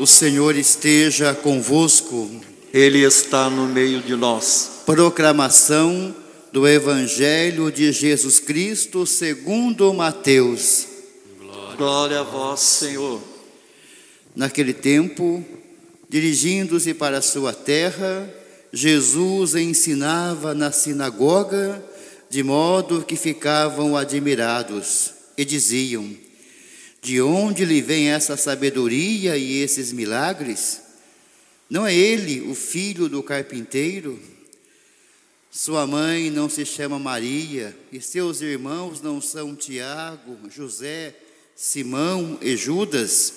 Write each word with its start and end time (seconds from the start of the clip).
O 0.00 0.06
Senhor 0.06 0.56
esteja 0.56 1.34
convosco. 1.34 2.30
Ele 2.72 3.04
está 3.04 3.50
no 3.50 3.66
meio 3.66 4.00
de 4.00 4.16
nós. 4.16 4.80
Proclamação 4.86 6.16
do 6.50 6.66
Evangelho 6.66 7.70
de 7.70 7.92
Jesus 7.92 8.40
Cristo 8.40 9.04
segundo 9.04 9.92
Mateus. 9.92 10.86
Glória 11.76 12.20
a 12.20 12.22
vós, 12.22 12.60
Senhor. 12.60 13.20
Naquele 14.34 14.72
tempo, 14.72 15.44
dirigindo-se 16.08 16.94
para 16.94 17.18
a 17.18 17.22
sua 17.22 17.52
terra, 17.52 18.26
Jesus 18.72 19.54
ensinava 19.54 20.54
na 20.54 20.72
sinagoga, 20.72 21.84
de 22.30 22.42
modo 22.42 23.04
que 23.04 23.16
ficavam 23.16 23.94
admirados 23.94 25.10
e 25.36 25.44
diziam: 25.44 26.08
De 27.02 27.20
onde 27.20 27.64
lhe 27.64 27.80
vem 27.80 28.10
essa 28.10 28.36
sabedoria 28.36 29.36
e 29.36 29.62
esses 29.62 29.92
milagres? 29.92 30.82
Não 31.68 31.86
é 31.86 31.94
ele 31.94 32.42
o 32.42 32.54
filho 32.54 33.08
do 33.08 33.22
carpinteiro? 33.22 34.20
Sua 35.50 35.86
mãe 35.86 36.30
não 36.30 36.48
se 36.48 36.64
chama 36.64 36.98
Maria, 36.98 37.76
e 37.90 38.00
seus 38.00 38.40
irmãos 38.40 39.00
não 39.00 39.20
são 39.20 39.56
Tiago, 39.56 40.38
José, 40.50 41.16
Simão 41.56 42.38
e 42.40 42.56
Judas? 42.56 43.34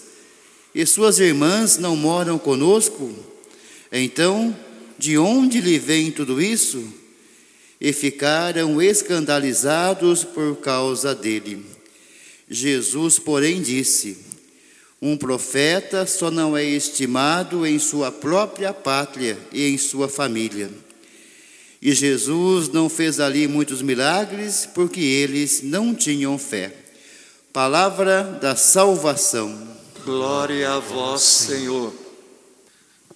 E 0.76 0.86
suas 0.86 1.20
irmãs 1.20 1.78
não 1.78 1.96
moram 1.96 2.38
conosco? 2.38 3.14
Então, 3.92 4.56
de 4.98 5.18
onde 5.18 5.62
lhe 5.62 5.80
vem 5.80 6.12
tudo 6.12 6.42
isso? 6.42 6.84
E 7.80 7.94
ficaram 7.94 8.82
escandalizados 8.82 10.24
por 10.24 10.58
causa 10.58 11.16
dele. 11.16 11.66
Jesus, 12.50 13.20
porém, 13.20 13.62
disse: 13.62 14.18
Um 15.02 15.18
profeta 15.18 16.06
só 16.06 16.30
não 16.30 16.56
é 16.56 16.64
estimado 16.64 17.66
em 17.66 17.80
sua 17.80 18.12
própria 18.12 18.74
pátria 18.74 19.38
e 19.52 19.68
em 19.68 19.78
sua 19.78 20.08
família. 20.08 20.70
E 21.82 21.92
Jesus 21.92 22.70
não 22.70 22.88
fez 22.88 23.20
ali 23.20 23.48
muitos 23.48 23.82
milagres 23.82 24.68
porque 24.74 25.02
eles 25.02 25.62
não 25.62 25.94
tinham 25.94 26.38
fé. 26.38 26.74
Palavra 27.52 28.40
da 28.42 28.56
salvação. 28.56 29.68
Glória 30.06 30.72
a 30.72 30.80
vós, 30.80 31.22
Senhor. 31.22 31.94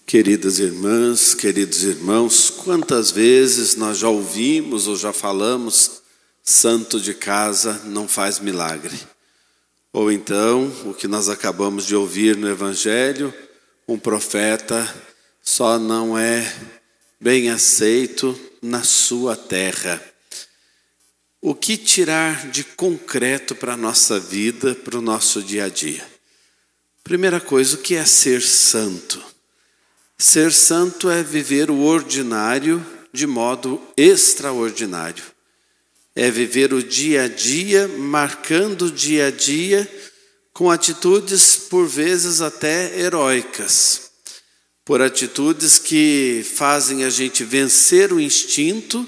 Queridas 0.05 0.59
irmãs, 0.59 1.33
queridos 1.33 1.83
irmãos, 1.83 2.49
quantas 2.49 3.11
vezes 3.11 3.75
nós 3.75 3.97
já 3.97 4.07
ouvimos 4.07 4.87
ou 4.87 4.95
já 4.95 5.11
falamos, 5.11 6.01
santo 6.43 6.99
de 6.99 7.13
casa 7.13 7.81
não 7.85 8.07
faz 8.07 8.39
milagre. 8.39 8.97
Ou 9.99 10.11
então, 10.11 10.71
o 10.85 10.93
que 10.93 11.07
nós 11.07 11.27
acabamos 11.27 11.87
de 11.87 11.95
ouvir 11.95 12.37
no 12.37 12.47
Evangelho, 12.47 13.33
um 13.87 13.97
profeta 13.97 14.87
só 15.41 15.79
não 15.79 16.15
é 16.15 16.55
bem 17.19 17.49
aceito 17.49 18.39
na 18.61 18.83
sua 18.83 19.35
terra. 19.35 19.99
O 21.41 21.55
que 21.55 21.75
tirar 21.75 22.47
de 22.51 22.63
concreto 22.63 23.55
para 23.55 23.73
a 23.73 23.77
nossa 23.77 24.19
vida, 24.19 24.75
para 24.75 24.99
o 24.99 25.01
nosso 25.01 25.41
dia 25.41 25.65
a 25.65 25.69
dia? 25.69 26.07
Primeira 27.03 27.41
coisa, 27.41 27.75
o 27.75 27.79
que 27.79 27.95
é 27.95 28.05
ser 28.05 28.43
santo? 28.43 29.19
Ser 30.15 30.53
santo 30.53 31.09
é 31.09 31.23
viver 31.23 31.71
o 31.71 31.79
ordinário 31.79 32.85
de 33.11 33.25
modo 33.25 33.81
extraordinário. 33.97 35.23
É 36.19 36.31
viver 36.31 36.73
o 36.73 36.81
dia 36.81 37.25
a 37.25 37.27
dia, 37.27 37.87
marcando 37.87 38.85
o 38.85 38.91
dia 38.91 39.27
a 39.27 39.29
dia 39.29 39.87
com 40.51 40.71
atitudes 40.71 41.55
por 41.69 41.87
vezes 41.87 42.41
até 42.41 42.99
heróicas, 42.99 44.09
por 44.83 44.99
atitudes 44.99 45.77
que 45.77 46.43
fazem 46.55 47.03
a 47.03 47.11
gente 47.11 47.43
vencer 47.43 48.11
o 48.11 48.19
instinto 48.19 49.07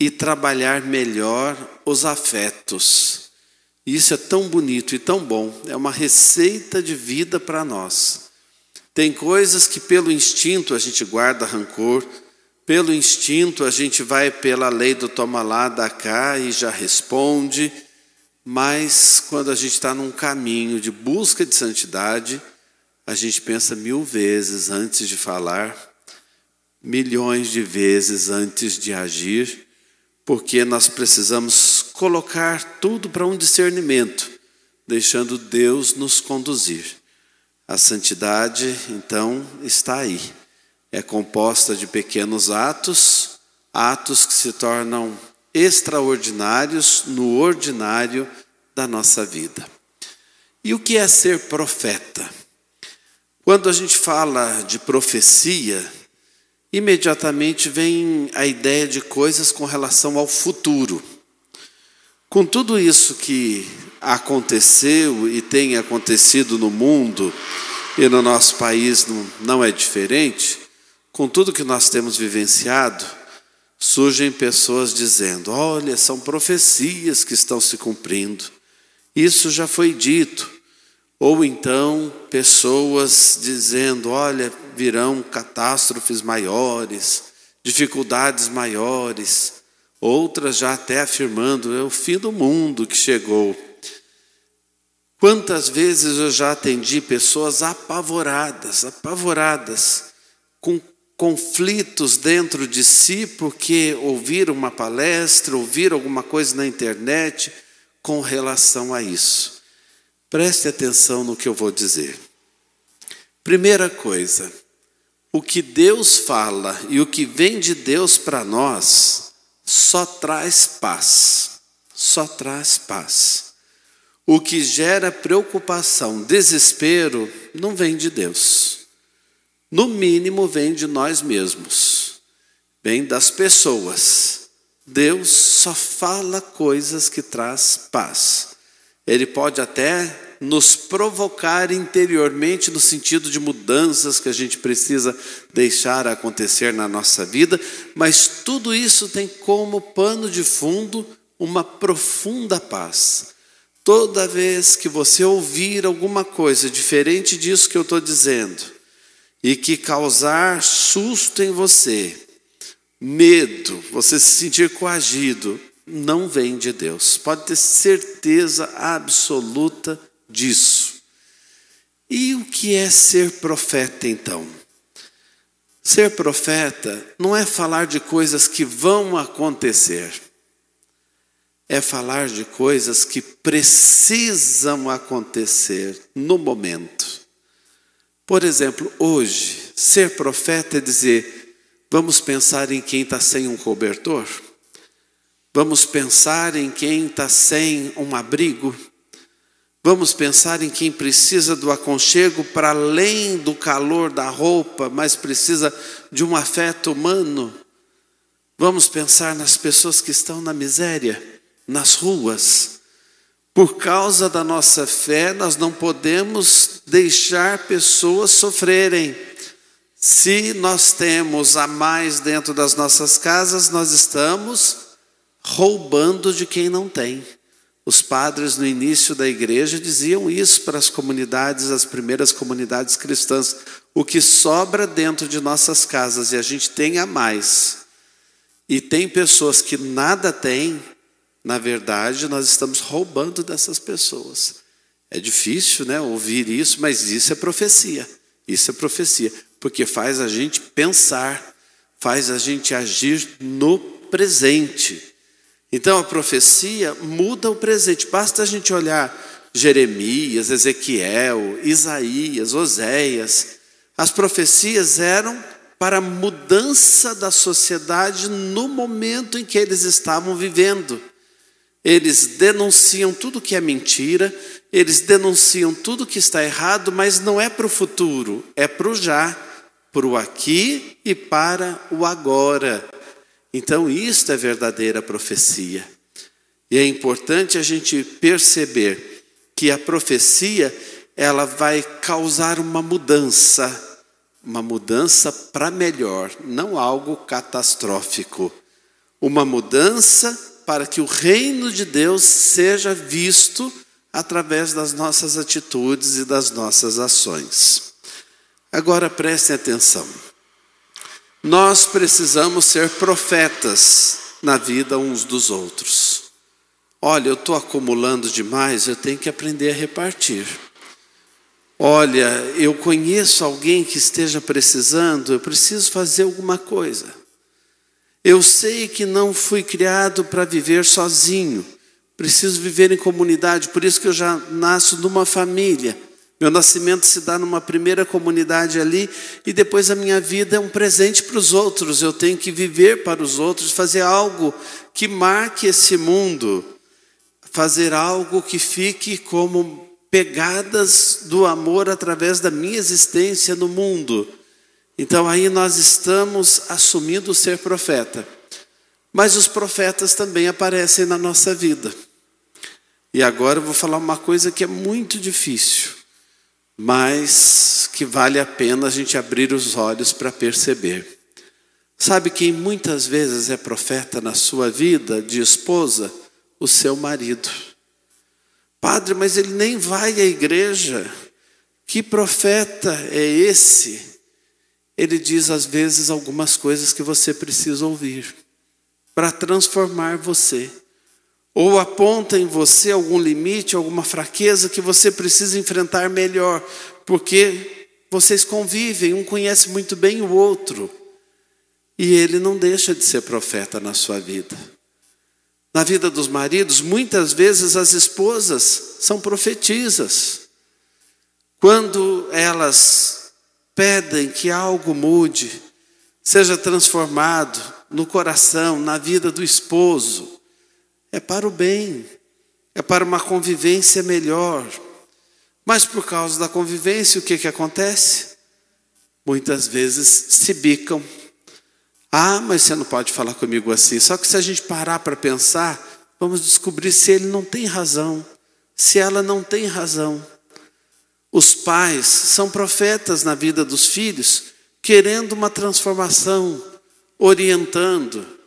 e 0.00 0.10
trabalhar 0.10 0.80
melhor 0.80 1.54
os 1.84 2.06
afetos. 2.06 3.24
Isso 3.84 4.14
é 4.14 4.16
tão 4.16 4.48
bonito 4.48 4.94
e 4.94 4.98
tão 4.98 5.22
bom, 5.22 5.54
é 5.66 5.76
uma 5.76 5.92
receita 5.92 6.82
de 6.82 6.94
vida 6.94 7.38
para 7.38 7.62
nós. 7.62 8.30
Tem 8.94 9.12
coisas 9.12 9.66
que 9.66 9.80
pelo 9.80 10.10
instinto 10.10 10.74
a 10.74 10.78
gente 10.78 11.04
guarda 11.04 11.44
rancor, 11.44 12.02
pelo 12.68 12.92
instinto 12.92 13.64
a 13.64 13.70
gente 13.70 14.02
vai 14.02 14.30
pela 14.30 14.68
lei 14.68 14.94
do 14.94 15.08
toma 15.08 15.40
lá, 15.40 15.70
dá 15.70 15.88
cá 15.88 16.38
e 16.38 16.52
já 16.52 16.68
responde, 16.68 17.72
mas 18.44 19.24
quando 19.26 19.50
a 19.50 19.54
gente 19.54 19.72
está 19.72 19.94
num 19.94 20.12
caminho 20.12 20.78
de 20.78 20.90
busca 20.90 21.46
de 21.46 21.54
santidade, 21.54 22.42
a 23.06 23.14
gente 23.14 23.40
pensa 23.40 23.74
mil 23.74 24.04
vezes 24.04 24.68
antes 24.68 25.08
de 25.08 25.16
falar, 25.16 25.74
milhões 26.82 27.48
de 27.50 27.62
vezes 27.62 28.28
antes 28.28 28.78
de 28.78 28.92
agir, 28.92 29.66
porque 30.26 30.62
nós 30.62 30.88
precisamos 30.88 31.86
colocar 31.94 32.62
tudo 32.82 33.08
para 33.08 33.26
um 33.26 33.34
discernimento, 33.34 34.30
deixando 34.86 35.38
Deus 35.38 35.94
nos 35.94 36.20
conduzir. 36.20 36.84
A 37.66 37.78
santidade, 37.78 38.76
então, 38.90 39.42
está 39.62 40.00
aí. 40.00 40.20
É 40.90 41.02
composta 41.02 41.76
de 41.76 41.86
pequenos 41.86 42.50
atos, 42.50 43.38
atos 43.72 44.24
que 44.24 44.32
se 44.32 44.52
tornam 44.52 45.16
extraordinários 45.52 47.04
no 47.06 47.38
ordinário 47.38 48.28
da 48.74 48.86
nossa 48.86 49.24
vida. 49.24 49.66
E 50.64 50.74
o 50.74 50.78
que 50.78 50.96
é 50.96 51.06
ser 51.08 51.40
profeta? 51.40 52.28
Quando 53.44 53.68
a 53.68 53.72
gente 53.72 53.96
fala 53.96 54.62
de 54.62 54.78
profecia, 54.78 55.84
imediatamente 56.72 57.68
vem 57.68 58.30
a 58.34 58.46
ideia 58.46 58.86
de 58.86 59.00
coisas 59.00 59.50
com 59.50 59.64
relação 59.64 60.18
ao 60.18 60.26
futuro. 60.26 61.02
Com 62.28 62.44
tudo 62.44 62.78
isso 62.78 63.14
que 63.14 63.66
aconteceu 64.00 65.28
e 65.28 65.40
tem 65.40 65.76
acontecido 65.76 66.58
no 66.58 66.70
mundo 66.70 67.32
e 67.96 68.08
no 68.08 68.20
nosso 68.20 68.56
país 68.56 69.06
não, 69.40 69.64
é 69.64 69.72
diferente, 69.72 70.58
com 71.12 71.28
tudo 71.28 71.52
que 71.52 71.64
nós 71.64 71.88
temos 71.88 72.16
vivenciado, 72.16 73.04
surgem 73.78 74.30
pessoas 74.30 74.92
dizendo: 74.92 75.50
olha, 75.50 75.96
são 75.96 76.18
profecias 76.20 77.24
que 77.24 77.34
estão 77.34 77.60
se 77.60 77.76
cumprindo, 77.76 78.44
isso 79.14 79.50
já 79.50 79.66
foi 79.66 79.92
dito. 79.92 80.58
Ou 81.20 81.44
então 81.44 82.12
pessoas 82.30 83.38
dizendo: 83.40 84.10
olha, 84.10 84.52
virão 84.76 85.22
catástrofes 85.22 86.22
maiores, 86.22 87.24
dificuldades 87.64 88.48
maiores. 88.48 89.54
Outras 90.00 90.56
já 90.56 90.74
até 90.74 91.00
afirmando: 91.00 91.74
é 91.74 91.82
o 91.82 91.90
fim 91.90 92.18
do 92.18 92.30
mundo 92.30 92.86
que 92.86 92.96
chegou. 92.96 93.56
Quantas 95.20 95.68
vezes 95.68 96.18
eu 96.18 96.30
já 96.30 96.52
atendi 96.52 97.00
pessoas 97.00 97.60
apavoradas, 97.60 98.84
apavoradas, 98.84 100.12
com 100.60 100.80
conflitos 101.18 102.16
dentro 102.16 102.68
de 102.68 102.84
si, 102.84 103.26
porque 103.26 103.98
ouviram 104.00 104.54
uma 104.54 104.70
palestra, 104.70 105.56
ouviram 105.56 105.96
alguma 105.96 106.22
coisa 106.22 106.54
na 106.54 106.64
internet 106.64 107.52
com 108.00 108.20
relação 108.20 108.94
a 108.94 109.02
isso. 109.02 109.60
Preste 110.30 110.68
atenção 110.68 111.24
no 111.24 111.34
que 111.34 111.48
eu 111.48 111.54
vou 111.54 111.72
dizer. 111.72 112.16
Primeira 113.42 113.90
coisa, 113.90 114.50
o 115.32 115.42
que 115.42 115.60
Deus 115.60 116.18
fala 116.18 116.80
e 116.88 117.00
o 117.00 117.06
que 117.06 117.24
vem 117.24 117.58
de 117.58 117.74
Deus 117.74 118.16
para 118.16 118.44
nós 118.44 119.32
só 119.64 120.06
traz 120.06 120.68
paz, 120.80 121.60
só 121.92 122.28
traz 122.28 122.78
paz. 122.78 123.54
O 124.24 124.40
que 124.40 124.62
gera 124.62 125.10
preocupação, 125.10 126.22
desespero, 126.22 127.32
não 127.52 127.74
vem 127.74 127.96
de 127.96 128.08
Deus. 128.08 128.87
No 129.70 129.86
mínimo, 129.86 130.48
vem 130.48 130.72
de 130.72 130.86
nós 130.86 131.20
mesmos, 131.20 132.22
vem 132.82 133.04
das 133.04 133.30
pessoas. 133.30 134.48
Deus 134.86 135.28
só 135.28 135.74
fala 135.74 136.40
coisas 136.40 137.10
que 137.10 137.20
traz 137.20 137.88
paz. 137.92 138.56
Ele 139.06 139.26
pode 139.26 139.60
até 139.60 140.28
nos 140.40 140.76
provocar 140.76 141.70
interiormente 141.72 142.70
no 142.70 142.80
sentido 142.80 143.30
de 143.30 143.40
mudanças 143.40 144.20
que 144.20 144.28
a 144.28 144.32
gente 144.32 144.58
precisa 144.58 145.16
deixar 145.52 146.06
acontecer 146.06 146.72
na 146.72 146.88
nossa 146.88 147.26
vida, 147.26 147.60
mas 147.94 148.42
tudo 148.44 148.74
isso 148.74 149.08
tem 149.08 149.26
como 149.26 149.80
pano 149.80 150.30
de 150.30 150.44
fundo 150.44 151.06
uma 151.38 151.62
profunda 151.62 152.58
paz. 152.60 153.34
Toda 153.84 154.28
vez 154.28 154.76
que 154.76 154.88
você 154.88 155.24
ouvir 155.24 155.84
alguma 155.84 156.24
coisa 156.24 156.70
diferente 156.70 157.36
disso 157.36 157.68
que 157.68 157.76
eu 157.76 157.82
estou 157.82 158.00
dizendo, 158.00 158.77
e 159.42 159.54
que 159.56 159.76
causar 159.76 160.62
susto 160.62 161.42
em 161.42 161.50
você, 161.50 162.16
medo, 163.00 163.82
você 163.92 164.18
se 164.18 164.38
sentir 164.38 164.70
coagido, 164.70 165.60
não 165.86 166.28
vem 166.28 166.58
de 166.58 166.72
Deus. 166.72 167.16
Pode 167.16 167.46
ter 167.46 167.56
certeza 167.56 168.64
absoluta 168.76 169.98
disso. 170.28 171.02
E 172.10 172.34
o 172.34 172.44
que 172.44 172.74
é 172.74 172.90
ser 172.90 173.32
profeta 173.32 174.08
então? 174.08 174.46
Ser 175.82 176.10
profeta 176.10 177.14
não 177.18 177.34
é 177.34 177.46
falar 177.46 177.86
de 177.86 178.00
coisas 178.00 178.46
que 178.46 178.64
vão 178.64 179.16
acontecer, 179.16 180.12
é 181.68 181.80
falar 181.80 182.28
de 182.28 182.44
coisas 182.44 183.04
que 183.04 183.22
precisam 183.22 184.90
acontecer 184.90 185.98
no 186.14 186.36
momento. 186.36 186.97
Por 188.28 188.44
exemplo, 188.44 188.92
hoje, 188.98 189.72
ser 189.74 190.14
profeta 190.14 190.76
é 190.76 190.80
dizer: 190.80 191.56
vamos 191.90 192.20
pensar 192.20 192.70
em 192.70 192.80
quem 192.80 193.00
está 193.00 193.18
sem 193.18 193.48
um 193.48 193.56
cobertor, 193.56 194.28
vamos 195.52 195.84
pensar 195.84 196.54
em 196.54 196.70
quem 196.70 197.06
está 197.06 197.28
sem 197.28 197.90
um 197.96 198.14
abrigo, 198.14 198.76
Vamos 199.82 200.12
pensar 200.12 200.60
em 200.60 200.68
quem 200.68 200.92
precisa 200.92 201.56
do 201.56 201.70
aconchego 201.70 202.44
para 202.44 202.70
além 202.70 203.38
do 203.38 203.54
calor 203.54 204.12
da 204.12 204.28
roupa, 204.28 204.90
mas 204.90 205.16
precisa 205.16 205.72
de 206.12 206.22
um 206.22 206.36
afeto 206.36 206.92
humano. 206.92 207.54
Vamos 208.58 208.88
pensar 208.88 209.34
nas 209.36 209.56
pessoas 209.56 210.00
que 210.02 210.10
estão 210.10 210.42
na 210.42 210.52
miséria, 210.52 211.22
nas 211.66 211.94
ruas. 211.94 212.77
Por 213.58 213.76
causa 213.76 214.28
da 214.28 214.44
nossa 214.44 214.86
fé, 214.86 215.32
nós 215.32 215.56
não 215.56 215.72
podemos 215.72 216.80
deixar 216.86 217.66
pessoas 217.66 218.30
sofrerem. 218.30 219.16
Se 219.96 220.54
nós 220.54 220.92
temos 220.92 221.56
a 221.56 221.66
mais 221.66 222.20
dentro 222.20 222.54
das 222.54 222.76
nossas 222.76 223.18
casas, 223.18 223.68
nós 223.68 223.90
estamos 223.90 224.76
roubando 225.44 226.32
de 226.32 226.46
quem 226.46 226.68
não 226.68 226.88
tem. 226.88 227.26
Os 227.84 228.00
padres 228.00 228.56
no 228.56 228.64
início 228.64 229.12
da 229.12 229.26
igreja 229.26 229.80
diziam 229.80 230.30
isso 230.30 230.60
para 230.60 230.78
as 230.78 230.88
comunidades, 230.88 231.72
as 231.72 231.84
primeiras 231.84 232.30
comunidades 232.30 232.94
cristãs. 232.94 233.56
O 233.92 234.04
que 234.04 234.20
sobra 234.20 234.86
dentro 234.86 235.26
de 235.26 235.40
nossas 235.40 235.84
casas 235.84 236.30
e 236.30 236.36
a 236.36 236.42
gente 236.42 236.70
tem 236.70 236.98
a 236.98 237.06
mais. 237.06 237.78
E 238.68 238.80
tem 238.80 239.08
pessoas 239.08 239.60
que 239.60 239.76
nada 239.76 240.32
têm, 240.32 240.80
na 241.44 241.58
verdade, 241.58 242.28
nós 242.28 242.48
estamos 242.48 242.80
roubando 242.80 243.42
dessas 243.42 243.78
pessoas. 243.78 244.56
É 245.10 245.18
difícil, 245.18 245.86
né, 245.86 246.00
ouvir 246.00 246.48
isso, 246.48 246.80
mas 246.80 247.10
isso 247.10 247.32
é 247.32 247.36
profecia. 247.36 248.08
Isso 248.46 248.70
é 248.70 248.74
profecia, 248.74 249.32
porque 249.60 249.84
faz 249.84 250.20
a 250.20 250.28
gente 250.28 250.60
pensar, 250.60 251.54
faz 251.98 252.30
a 252.30 252.38
gente 252.38 252.74
agir 252.74 253.28
no 253.40 253.78
presente. 253.78 255.14
Então 255.70 255.98
a 255.98 256.04
profecia 256.04 256.94
muda 256.94 257.50
o 257.50 257.56
presente. 257.56 258.06
Basta 258.06 258.42
a 258.42 258.46
gente 258.46 258.72
olhar 258.72 259.14
Jeremias, 259.52 260.50
Ezequiel, 260.50 261.58
Isaías, 261.62 262.54
Oséias. 262.54 263.58
As 263.96 264.10
profecias 264.10 264.98
eram 264.98 265.42
para 265.78 265.98
a 265.98 266.00
mudança 266.00 267.14
da 267.14 267.30
sociedade 267.30 268.28
no 268.28 268.66
momento 268.66 269.38
em 269.38 269.44
que 269.44 269.58
eles 269.58 269.82
estavam 269.82 270.34
vivendo. 270.34 271.00
Eles 271.84 272.36
denunciam 272.38 273.12
tudo 273.12 273.40
que 273.40 273.54
é 273.54 273.60
mentira, 273.60 274.34
eles 274.72 275.00
denunciam 275.00 275.72
tudo 275.72 276.06
que 276.06 276.18
está 276.18 276.44
errado, 276.44 276.92
mas 276.92 277.20
não 277.20 277.40
é 277.40 277.48
para 277.48 277.66
o 277.66 277.70
futuro, 277.70 278.44
é 278.54 278.66
para 278.68 278.88
o 278.88 278.94
já, 278.94 279.36
para 279.92 280.06
o 280.06 280.16
aqui 280.16 280.98
e 281.04 281.14
para 281.14 281.80
o 281.90 282.04
agora. 282.04 282.86
Então, 283.52 283.88
isto 283.88 284.30
é 284.32 284.36
verdadeira 284.36 285.00
profecia. 285.00 285.86
E 286.70 286.76
é 286.76 286.84
importante 286.84 287.56
a 287.56 287.62
gente 287.62 288.04
perceber 288.04 289.24
que 289.56 289.70
a 289.70 289.78
profecia, 289.78 290.74
ela 291.16 291.44
vai 291.44 291.82
causar 292.02 292.60
uma 292.60 292.82
mudança, 292.82 294.00
uma 294.44 294.62
mudança 294.62 295.32
para 295.32 295.70
melhor, 295.70 296.30
não 296.44 296.78
algo 296.78 297.16
catastrófico. 297.16 298.52
Uma 299.20 299.44
mudança 299.44 300.47
para 300.68 300.86
que 300.86 301.00
o 301.00 301.06
reino 301.06 301.72
de 301.72 301.86
Deus 301.86 302.22
seja 302.22 302.92
visto 302.92 303.72
através 304.12 304.74
das 304.74 304.92
nossas 304.92 305.38
atitudes 305.38 306.16
e 306.18 306.26
das 306.26 306.50
nossas 306.50 306.98
ações. 306.98 307.94
Agora 308.70 309.08
prestem 309.08 309.56
atenção. 309.56 310.06
Nós 311.42 311.86
precisamos 311.86 312.66
ser 312.66 312.90
profetas 312.90 314.18
na 314.42 314.58
vida 314.58 314.98
uns 314.98 315.24
dos 315.24 315.48
outros. 315.48 316.24
Olha, 317.00 317.30
eu 317.30 317.34
estou 317.34 317.56
acumulando 317.56 318.28
demais, 318.28 318.88
eu 318.88 318.94
tenho 318.94 319.16
que 319.16 319.30
aprender 319.30 319.70
a 319.70 319.74
repartir. 319.74 320.46
Olha, 321.78 322.28
eu 322.58 322.74
conheço 322.74 323.42
alguém 323.42 323.82
que 323.82 323.96
esteja 323.96 324.38
precisando, 324.38 325.32
eu 325.32 325.40
preciso 325.40 325.90
fazer 325.90 326.24
alguma 326.24 326.58
coisa. 326.58 327.06
Eu 328.28 328.42
sei 328.42 328.86
que 328.86 329.06
não 329.06 329.32
fui 329.32 329.62
criado 329.62 330.22
para 330.22 330.44
viver 330.44 330.84
sozinho, 330.84 331.64
preciso 332.14 332.60
viver 332.60 332.92
em 332.92 332.96
comunidade, 332.98 333.70
por 333.70 333.82
isso 333.82 333.98
que 333.98 334.06
eu 334.06 334.12
já 334.12 334.36
nasço 334.50 334.98
numa 334.98 335.24
família. 335.24 335.96
Meu 336.38 336.50
nascimento 336.50 337.06
se 337.06 337.22
dá 337.22 337.38
numa 337.38 337.58
primeira 337.58 338.04
comunidade 338.04 338.78
ali 338.78 339.08
e 339.46 339.52
depois 339.54 339.90
a 339.90 339.94
minha 339.94 340.20
vida 340.20 340.56
é 340.56 340.60
um 340.60 340.68
presente 340.68 341.22
para 341.22 341.38
os 341.38 341.54
outros. 341.54 342.02
Eu 342.02 342.12
tenho 342.12 342.36
que 342.36 342.52
viver 342.52 343.02
para 343.02 343.22
os 343.22 343.38
outros, 343.38 343.70
fazer 343.70 344.02
algo 344.02 344.52
que 344.92 345.08
marque 345.08 345.66
esse 345.66 345.96
mundo, 345.96 346.62
fazer 347.50 347.94
algo 347.94 348.42
que 348.42 348.58
fique 348.58 349.16
como 349.16 349.88
pegadas 350.10 351.20
do 351.22 351.46
amor 351.46 351.88
através 351.88 352.40
da 352.40 352.50
minha 352.50 352.76
existência 352.76 353.56
no 353.56 353.68
mundo. 353.68 354.28
Então 354.98 355.28
aí 355.28 355.48
nós 355.48 355.76
estamos 355.76 356.62
assumindo 356.68 357.32
ser 357.32 357.58
profeta. 357.58 358.26
Mas 359.12 359.36
os 359.36 359.48
profetas 359.48 360.14
também 360.14 360.48
aparecem 360.48 361.06
na 361.06 361.16
nossa 361.16 361.54
vida. 361.54 361.94
E 363.14 363.22
agora 363.22 363.58
eu 363.58 363.62
vou 363.62 363.72
falar 363.72 363.96
uma 363.96 364.16
coisa 364.16 364.50
que 364.50 364.64
é 364.64 364.66
muito 364.66 365.18
difícil 365.18 365.98
mas 366.80 367.90
que 367.92 368.04
vale 368.04 368.38
a 368.38 368.46
pena 368.46 368.86
a 368.86 368.90
gente 368.90 369.18
abrir 369.18 369.52
os 369.52 369.74
olhos 369.74 370.12
para 370.12 370.30
perceber. 370.30 371.18
Sabe 371.96 372.30
quem 372.30 372.52
muitas 372.52 373.04
vezes 373.04 373.50
é 373.50 373.56
profeta 373.56 374.20
na 374.20 374.32
sua 374.32 374.70
vida 374.70 375.20
de 375.20 375.40
esposa? 375.40 376.12
O 376.60 376.68
seu 376.68 376.94
marido. 376.94 377.48
Padre, 378.80 379.14
mas 379.14 379.36
ele 379.36 379.52
nem 379.54 379.76
vai 379.76 380.12
à 380.20 380.24
igreja. 380.24 381.12
Que 381.84 382.00
profeta 382.00 382.92
é 383.10 383.24
esse? 383.24 384.07
Ele 384.98 385.16
diz 385.16 385.48
às 385.48 385.64
vezes 385.64 386.10
algumas 386.10 386.56
coisas 386.56 386.92
que 386.92 387.04
você 387.04 387.32
precisa 387.32 387.86
ouvir 387.86 388.34
para 389.14 389.30
transformar 389.30 390.18
você 390.18 390.68
ou 391.54 391.78
aponta 391.78 392.38
em 392.38 392.46
você 392.46 392.90
algum 392.90 393.18
limite, 393.18 393.76
alguma 393.76 394.02
fraqueza 394.02 394.68
que 394.68 394.80
você 394.80 395.10
precisa 395.10 395.58
enfrentar 395.58 396.08
melhor, 396.10 396.60
porque 397.06 397.88
vocês 398.10 398.44
convivem, 398.44 399.14
um 399.14 399.24
conhece 399.24 399.68
muito 399.70 399.96
bem 399.96 400.20
o 400.20 400.32
outro, 400.32 400.90
e 401.98 402.14
ele 402.14 402.38
não 402.38 402.56
deixa 402.56 402.94
de 402.94 403.04
ser 403.04 403.22
profeta 403.22 403.80
na 403.80 403.92
sua 403.92 404.20
vida. 404.20 404.56
Na 405.74 405.82
vida 405.82 406.08
dos 406.08 406.28
maridos, 406.28 406.80
muitas 406.80 407.32
vezes 407.32 407.76
as 407.76 407.92
esposas 407.92 408.96
são 409.00 409.20
profetisas. 409.20 410.42
Quando 411.60 412.28
elas 412.30 413.17
pedem 413.78 414.28
que 414.28 414.50
algo 414.50 414.92
mude, 414.92 415.62
seja 416.20 416.58
transformado 416.58 417.62
no 417.88 418.04
coração, 418.04 418.80
na 418.80 418.98
vida 418.98 419.30
do 419.30 419.40
esposo, 419.40 420.40
é 421.12 421.20
para 421.20 421.46
o 421.46 421.50
bem, 421.50 422.04
é 422.74 422.82
para 422.82 423.04
uma 423.04 423.20
convivência 423.20 424.02
melhor. 424.02 424.66
Mas 425.64 425.84
por 425.84 426.04
causa 426.04 426.40
da 426.40 426.48
convivência, 426.48 427.20
o 427.20 427.22
que, 427.22 427.38
que 427.38 427.46
acontece? 427.46 428.36
Muitas 429.24 429.68
vezes 429.68 430.08
se 430.08 430.54
bicam. 430.54 431.00
Ah, 432.10 432.40
mas 432.40 432.62
você 432.62 432.74
não 432.74 432.84
pode 432.84 433.12
falar 433.12 433.34
comigo 433.34 433.70
assim. 433.70 434.00
Só 434.00 434.16
que 434.16 434.26
se 434.26 434.36
a 434.36 434.40
gente 434.40 434.62
parar 434.62 434.98
para 434.98 435.14
pensar, 435.14 435.80
vamos 436.18 436.44
descobrir 436.44 436.90
se 436.90 437.12
ele 437.12 437.26
não 437.26 437.44
tem 437.44 437.64
razão, 437.64 438.26
se 438.74 438.98
ela 438.98 439.22
não 439.22 439.40
tem 439.40 439.66
razão. 439.66 440.20
Os 441.32 441.54
pais 441.54 442.06
são 442.06 442.50
profetas 442.50 443.22
na 443.22 443.34
vida 443.34 443.64
dos 443.64 443.86
filhos, 443.86 444.44
querendo 444.82 445.32
uma 445.32 445.50
transformação, 445.50 446.62
orientando, 447.18 448.38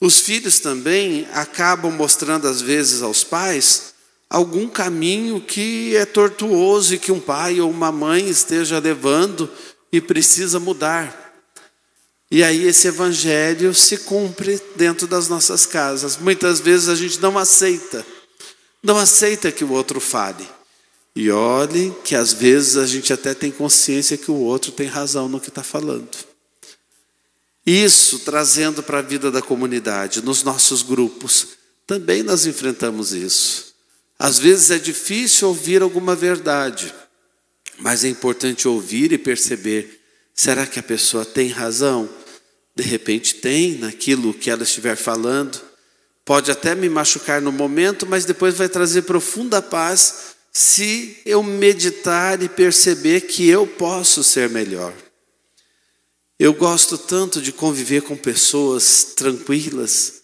os 0.00 0.20
filhos 0.20 0.60
também 0.60 1.26
acabam 1.32 1.90
mostrando, 1.90 2.46
às 2.46 2.60
vezes, 2.60 3.02
aos 3.02 3.24
pais 3.24 3.94
algum 4.30 4.68
caminho 4.68 5.40
que 5.40 5.96
é 5.96 6.04
tortuoso 6.04 6.94
e 6.94 6.98
que 6.98 7.10
um 7.10 7.18
pai 7.18 7.60
ou 7.60 7.70
uma 7.70 7.90
mãe 7.90 8.28
esteja 8.28 8.78
levando 8.78 9.50
e 9.90 10.00
precisa 10.00 10.60
mudar. 10.60 11.34
E 12.30 12.44
aí 12.44 12.64
esse 12.64 12.86
evangelho 12.86 13.74
se 13.74 13.96
cumpre 13.98 14.60
dentro 14.76 15.06
das 15.06 15.28
nossas 15.28 15.64
casas. 15.64 16.18
Muitas 16.18 16.60
vezes 16.60 16.88
a 16.88 16.94
gente 16.94 17.18
não 17.20 17.38
aceita, 17.38 18.06
não 18.82 18.98
aceita 18.98 19.50
que 19.50 19.64
o 19.64 19.72
outro 19.72 19.98
fale. 19.98 20.46
E 21.20 21.32
olhe 21.32 21.92
que 22.04 22.14
às 22.14 22.32
vezes 22.32 22.76
a 22.76 22.86
gente 22.86 23.12
até 23.12 23.34
tem 23.34 23.50
consciência 23.50 24.16
que 24.16 24.30
o 24.30 24.36
outro 24.36 24.70
tem 24.70 24.86
razão 24.86 25.28
no 25.28 25.40
que 25.40 25.48
está 25.48 25.64
falando. 25.64 26.16
Isso 27.66 28.20
trazendo 28.20 28.84
para 28.84 29.00
a 29.00 29.02
vida 29.02 29.28
da 29.28 29.42
comunidade, 29.42 30.22
nos 30.22 30.44
nossos 30.44 30.80
grupos, 30.80 31.48
também 31.84 32.22
nós 32.22 32.46
enfrentamos 32.46 33.12
isso. 33.12 33.74
Às 34.16 34.38
vezes 34.38 34.70
é 34.70 34.78
difícil 34.78 35.48
ouvir 35.48 35.82
alguma 35.82 36.14
verdade, 36.14 36.94
mas 37.80 38.04
é 38.04 38.08
importante 38.08 38.68
ouvir 38.68 39.10
e 39.10 39.18
perceber: 39.18 40.00
será 40.32 40.68
que 40.68 40.78
a 40.78 40.84
pessoa 40.84 41.24
tem 41.24 41.48
razão? 41.48 42.08
De 42.76 42.84
repente 42.84 43.34
tem 43.34 43.76
naquilo 43.76 44.32
que 44.32 44.50
ela 44.50 44.62
estiver 44.62 44.94
falando. 44.94 45.60
Pode 46.24 46.48
até 46.48 46.76
me 46.76 46.88
machucar 46.88 47.42
no 47.42 47.50
momento, 47.50 48.06
mas 48.06 48.24
depois 48.24 48.54
vai 48.54 48.68
trazer 48.68 49.02
profunda 49.02 49.60
paz 49.60 50.37
se 50.58 51.16
eu 51.24 51.40
meditar 51.40 52.42
e 52.42 52.48
perceber 52.48 53.20
que 53.20 53.48
eu 53.48 53.64
posso 53.64 54.24
ser 54.24 54.50
melhor. 54.50 54.92
Eu 56.36 56.52
gosto 56.52 56.98
tanto 56.98 57.40
de 57.40 57.52
conviver 57.52 58.02
com 58.02 58.16
pessoas 58.16 59.12
tranquilas, 59.14 60.14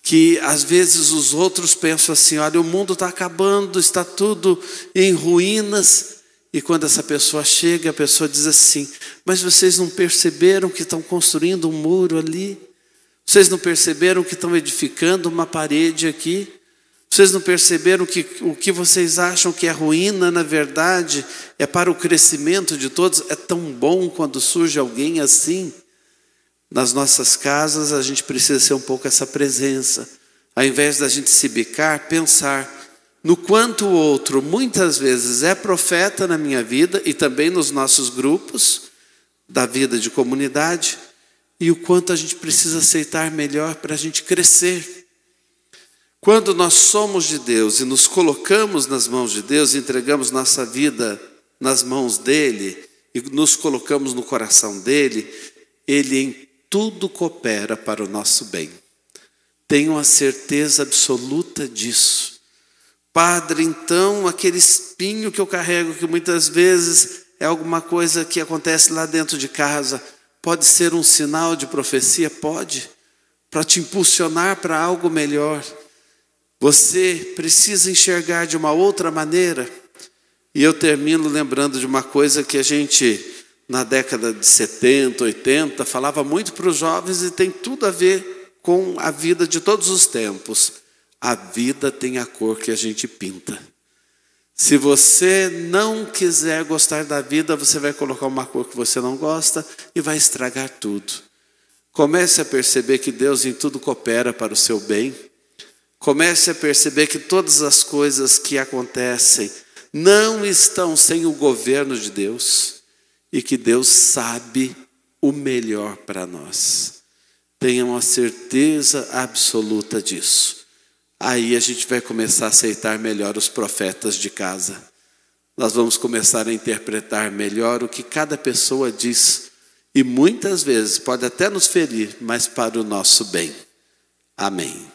que 0.00 0.38
às 0.42 0.62
vezes 0.62 1.10
os 1.10 1.34
outros 1.34 1.74
pensam 1.74 2.12
assim: 2.12 2.38
olha, 2.38 2.60
o 2.60 2.62
mundo 2.62 2.92
está 2.92 3.08
acabando, 3.08 3.80
está 3.80 4.04
tudo 4.04 4.62
em 4.94 5.12
ruínas. 5.12 6.18
E 6.52 6.62
quando 6.62 6.86
essa 6.86 7.02
pessoa 7.02 7.42
chega, 7.42 7.90
a 7.90 7.92
pessoa 7.92 8.28
diz 8.28 8.46
assim: 8.46 8.88
Mas 9.24 9.42
vocês 9.42 9.76
não 9.78 9.90
perceberam 9.90 10.70
que 10.70 10.82
estão 10.82 11.02
construindo 11.02 11.68
um 11.68 11.72
muro 11.72 12.16
ali? 12.16 12.56
Vocês 13.26 13.48
não 13.48 13.58
perceberam 13.58 14.22
que 14.22 14.34
estão 14.34 14.54
edificando 14.56 15.28
uma 15.28 15.46
parede 15.46 16.06
aqui? 16.06 16.60
Vocês 17.14 17.30
não 17.30 17.40
perceberam 17.40 18.04
que 18.04 18.26
o 18.40 18.56
que 18.56 18.72
vocês 18.72 19.20
acham 19.20 19.52
que 19.52 19.68
é 19.68 19.70
ruína, 19.70 20.32
na 20.32 20.42
verdade, 20.42 21.24
é 21.56 21.64
para 21.64 21.88
o 21.88 21.94
crescimento 21.94 22.76
de 22.76 22.90
todos? 22.90 23.22
É 23.28 23.36
tão 23.36 23.70
bom 23.70 24.10
quando 24.10 24.40
surge 24.40 24.80
alguém 24.80 25.20
assim. 25.20 25.72
Nas 26.68 26.92
nossas 26.92 27.36
casas, 27.36 27.92
a 27.92 28.02
gente 28.02 28.24
precisa 28.24 28.58
ser 28.58 28.74
um 28.74 28.80
pouco 28.80 29.06
essa 29.06 29.24
presença. 29.24 30.08
Ao 30.56 30.64
invés 30.64 30.98
da 30.98 31.08
gente 31.08 31.30
se 31.30 31.48
bicar, 31.48 32.08
pensar 32.08 32.68
no 33.22 33.36
quanto 33.36 33.86
o 33.86 33.92
outro, 33.92 34.42
muitas 34.42 34.98
vezes, 34.98 35.44
é 35.44 35.54
profeta 35.54 36.26
na 36.26 36.36
minha 36.36 36.64
vida 36.64 37.00
e 37.04 37.14
também 37.14 37.48
nos 37.48 37.70
nossos 37.70 38.10
grupos, 38.10 38.90
da 39.48 39.66
vida 39.66 40.00
de 40.00 40.10
comunidade, 40.10 40.98
e 41.60 41.70
o 41.70 41.76
quanto 41.76 42.12
a 42.12 42.16
gente 42.16 42.34
precisa 42.34 42.78
aceitar 42.78 43.30
melhor 43.30 43.76
para 43.76 43.94
a 43.94 43.96
gente 43.96 44.24
crescer. 44.24 45.03
Quando 46.24 46.54
nós 46.54 46.72
somos 46.72 47.26
de 47.26 47.38
Deus 47.38 47.80
e 47.80 47.84
nos 47.84 48.06
colocamos 48.06 48.86
nas 48.86 49.06
mãos 49.06 49.30
de 49.30 49.42
Deus, 49.42 49.74
entregamos 49.74 50.30
nossa 50.30 50.64
vida 50.64 51.20
nas 51.60 51.82
mãos 51.82 52.16
dele 52.16 52.82
e 53.14 53.20
nos 53.20 53.56
colocamos 53.56 54.14
no 54.14 54.22
coração 54.22 54.80
dele, 54.80 55.30
ele 55.86 56.18
em 56.18 56.48
tudo 56.70 57.10
coopera 57.10 57.76
para 57.76 58.02
o 58.02 58.08
nosso 58.08 58.46
bem. 58.46 58.70
Tenho 59.68 59.98
a 59.98 60.02
certeza 60.02 60.82
absoluta 60.82 61.68
disso. 61.68 62.40
Padre, 63.12 63.62
então, 63.62 64.26
aquele 64.26 64.56
espinho 64.56 65.30
que 65.30 65.42
eu 65.42 65.46
carrego, 65.46 65.92
que 65.92 66.06
muitas 66.06 66.48
vezes 66.48 67.26
é 67.38 67.44
alguma 67.44 67.82
coisa 67.82 68.24
que 68.24 68.40
acontece 68.40 68.94
lá 68.94 69.04
dentro 69.04 69.36
de 69.36 69.46
casa, 69.46 70.02
pode 70.40 70.64
ser 70.64 70.94
um 70.94 71.02
sinal 71.02 71.54
de 71.54 71.66
profecia? 71.66 72.30
Pode, 72.30 72.88
para 73.50 73.62
te 73.62 73.78
impulsionar 73.78 74.56
para 74.56 74.80
algo 74.80 75.10
melhor. 75.10 75.62
Você 76.60 77.32
precisa 77.36 77.90
enxergar 77.90 78.46
de 78.46 78.56
uma 78.56 78.72
outra 78.72 79.10
maneira. 79.10 79.68
E 80.54 80.62
eu 80.62 80.72
termino 80.72 81.28
lembrando 81.28 81.78
de 81.78 81.86
uma 81.86 82.02
coisa 82.02 82.42
que 82.42 82.56
a 82.56 82.62
gente, 82.62 83.22
na 83.68 83.82
década 83.82 84.32
de 84.32 84.46
70, 84.46 85.24
80, 85.24 85.84
falava 85.84 86.22
muito 86.22 86.52
para 86.52 86.68
os 86.68 86.76
jovens 86.76 87.22
e 87.22 87.30
tem 87.30 87.50
tudo 87.50 87.86
a 87.86 87.90
ver 87.90 88.52
com 88.62 88.94
a 88.98 89.10
vida 89.10 89.46
de 89.46 89.60
todos 89.60 89.88
os 89.88 90.06
tempos. 90.06 90.74
A 91.20 91.34
vida 91.34 91.90
tem 91.90 92.18
a 92.18 92.26
cor 92.26 92.58
que 92.58 92.70
a 92.70 92.76
gente 92.76 93.08
pinta. 93.08 93.58
Se 94.54 94.76
você 94.76 95.50
não 95.68 96.06
quiser 96.06 96.62
gostar 96.64 97.04
da 97.04 97.20
vida, 97.20 97.56
você 97.56 97.80
vai 97.80 97.92
colocar 97.92 98.26
uma 98.26 98.46
cor 98.46 98.68
que 98.68 98.76
você 98.76 99.00
não 99.00 99.16
gosta 99.16 99.66
e 99.94 100.00
vai 100.00 100.16
estragar 100.16 100.68
tudo. 100.68 101.12
Comece 101.90 102.40
a 102.40 102.44
perceber 102.44 102.98
que 102.98 103.10
Deus 103.10 103.44
em 103.44 103.52
tudo 103.52 103.80
coopera 103.80 104.32
para 104.32 104.52
o 104.52 104.56
seu 104.56 104.78
bem 104.78 105.14
Comece 105.98 106.50
a 106.50 106.54
perceber 106.54 107.06
que 107.06 107.18
todas 107.18 107.62
as 107.62 107.82
coisas 107.82 108.38
que 108.38 108.58
acontecem 108.58 109.50
não 109.92 110.44
estão 110.44 110.96
sem 110.96 111.24
o 111.24 111.32
governo 111.32 111.96
de 111.96 112.10
Deus 112.10 112.82
e 113.32 113.40
que 113.40 113.56
Deus 113.56 113.88
sabe 113.88 114.76
o 115.20 115.32
melhor 115.32 115.96
para 115.98 116.26
nós. 116.26 117.02
Tenham 117.58 117.96
a 117.96 118.02
certeza 118.02 119.08
absoluta 119.12 120.02
disso. 120.02 120.64
Aí 121.18 121.56
a 121.56 121.60
gente 121.60 121.86
vai 121.86 122.00
começar 122.00 122.46
a 122.46 122.48
aceitar 122.48 122.98
melhor 122.98 123.38
os 123.38 123.48
profetas 123.48 124.16
de 124.16 124.28
casa. 124.28 124.82
Nós 125.56 125.72
vamos 125.72 125.96
começar 125.96 126.46
a 126.46 126.52
interpretar 126.52 127.30
melhor 127.30 127.82
o 127.82 127.88
que 127.88 128.02
cada 128.02 128.36
pessoa 128.36 128.92
diz. 128.92 129.50
E 129.94 130.02
muitas 130.02 130.62
vezes 130.62 130.98
pode 130.98 131.24
até 131.24 131.48
nos 131.48 131.66
ferir, 131.66 132.16
mas 132.20 132.46
para 132.46 132.78
o 132.78 132.84
nosso 132.84 133.26
bem. 133.26 133.54
Amém. 134.36 134.93